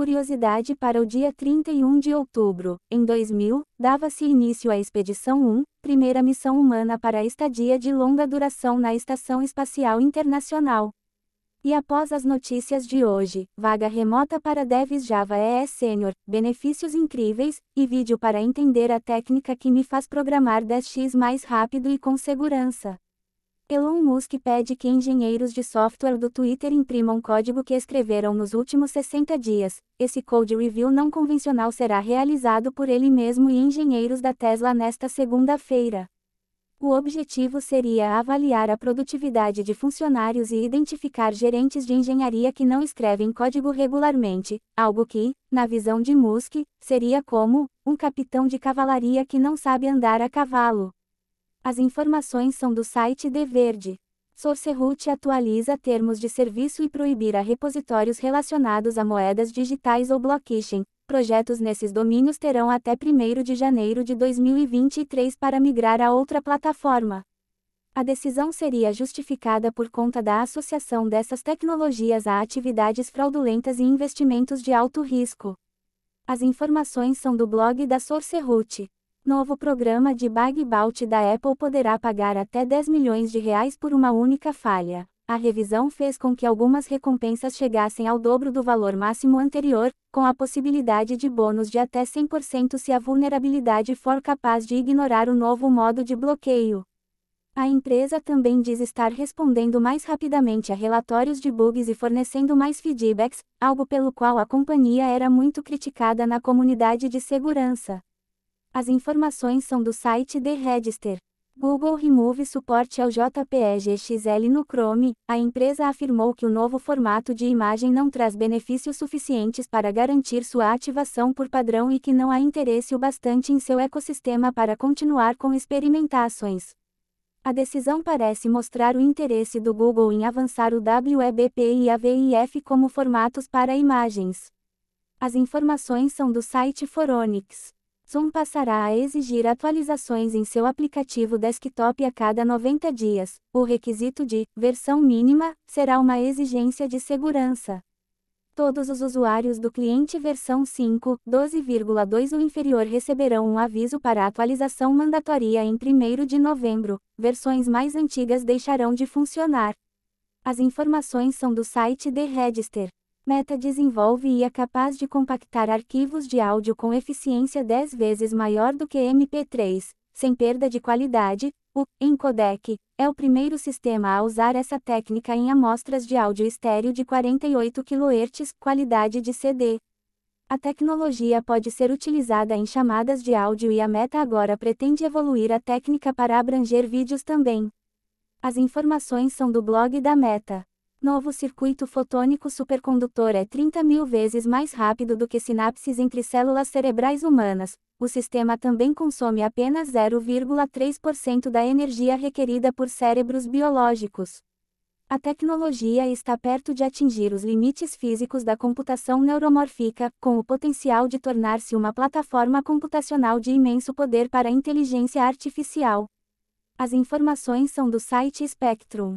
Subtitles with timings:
[0.00, 6.22] curiosidade para o dia 31 de outubro, em 2000, dava-se início à Expedição 1, primeira
[6.22, 10.90] missão humana para a estadia de longa duração na Estação Espacial Internacional.
[11.62, 17.60] E após as notícias de hoje, vaga remota para Devs Java EE Senior, benefícios incríveis,
[17.76, 22.16] e vídeo para entender a técnica que me faz programar 10x mais rápido e com
[22.16, 22.96] segurança.
[23.72, 28.90] Elon Musk pede que engenheiros de software do Twitter imprimam código que escreveram nos últimos
[28.90, 29.76] 60 dias.
[29.96, 35.08] Esse code review não convencional será realizado por ele mesmo e engenheiros da Tesla nesta
[35.08, 36.06] segunda-feira.
[36.80, 42.82] O objetivo seria avaliar a produtividade de funcionários e identificar gerentes de engenharia que não
[42.82, 49.24] escrevem código regularmente, algo que, na visão de Musk, seria como um capitão de cavalaria
[49.24, 50.90] que não sabe andar a cavalo.
[51.62, 53.98] As informações são do site De Verde.
[54.34, 61.60] SourceRoot atualiza termos de serviço e proibirá repositórios relacionados a moedas digitais ou blockchain, projetos
[61.60, 67.22] nesses domínios terão até 1 de janeiro de 2023 para migrar a outra plataforma.
[67.94, 74.62] A decisão seria justificada por conta da associação dessas tecnologias a atividades fraudulentas e investimentos
[74.62, 75.54] de alto risco.
[76.26, 78.88] As informações são do blog da SourceRoot.
[79.24, 83.92] Novo programa de bug bounty da Apple poderá pagar até 10 milhões de reais por
[83.92, 85.06] uma única falha.
[85.28, 90.24] A revisão fez com que algumas recompensas chegassem ao dobro do valor máximo anterior, com
[90.24, 95.34] a possibilidade de bônus de até 100% se a vulnerabilidade for capaz de ignorar o
[95.34, 96.82] novo modo de bloqueio.
[97.54, 102.80] A empresa também diz estar respondendo mais rapidamente a relatórios de bugs e fornecendo mais
[102.80, 108.00] feedbacks, algo pelo qual a companhia era muito criticada na comunidade de segurança.
[108.72, 111.18] As informações são do site The Register.
[111.58, 115.12] Google remove suporte ao JPEG XL no Chrome.
[115.28, 120.44] A empresa afirmou que o novo formato de imagem não traz benefícios suficientes para garantir
[120.44, 124.76] sua ativação por padrão e que não há interesse o bastante em seu ecossistema para
[124.76, 126.70] continuar com experimentações.
[127.42, 132.62] A decisão parece mostrar o interesse do Google em avançar o WebP e a VIF
[132.62, 134.52] como formatos para imagens.
[135.18, 137.74] As informações são do site Foronix.
[138.10, 143.36] Zoom passará a exigir atualizações em seu aplicativo desktop a cada 90 dias.
[143.52, 147.80] O requisito de versão mínima será uma exigência de segurança.
[148.52, 154.92] Todos os usuários do cliente versão 5, 12,2 ou inferior receberão um aviso para atualização
[154.92, 156.98] mandatória em 1 de novembro.
[157.16, 159.72] Versões mais antigas deixarão de funcionar.
[160.44, 162.88] As informações são do site The Register.
[163.26, 168.72] Meta desenvolve e é capaz de compactar arquivos de áudio com eficiência 10 vezes maior
[168.72, 171.52] do que MP3, sem perda de qualidade.
[171.74, 176.92] O Encodec é o primeiro sistema a usar essa técnica em amostras de áudio estéreo
[176.92, 179.78] de 48 kHz, qualidade de CD.
[180.48, 185.52] A tecnologia pode ser utilizada em chamadas de áudio e a Meta agora pretende evoluir
[185.52, 187.70] a técnica para abranger vídeos também.
[188.42, 190.64] As informações são do blog da Meta.
[191.02, 196.68] Novo circuito fotônico supercondutor é 30 mil vezes mais rápido do que sinapses entre células
[196.68, 197.72] cerebrais humanas.
[197.98, 204.42] O sistema também consome apenas 0,3% da energia requerida por cérebros biológicos.
[205.08, 211.08] A tecnologia está perto de atingir os limites físicos da computação neuromórfica, com o potencial
[211.08, 216.06] de tornar-se uma plataforma computacional de imenso poder para a inteligência artificial.
[216.76, 219.16] As informações são do site Spectrum.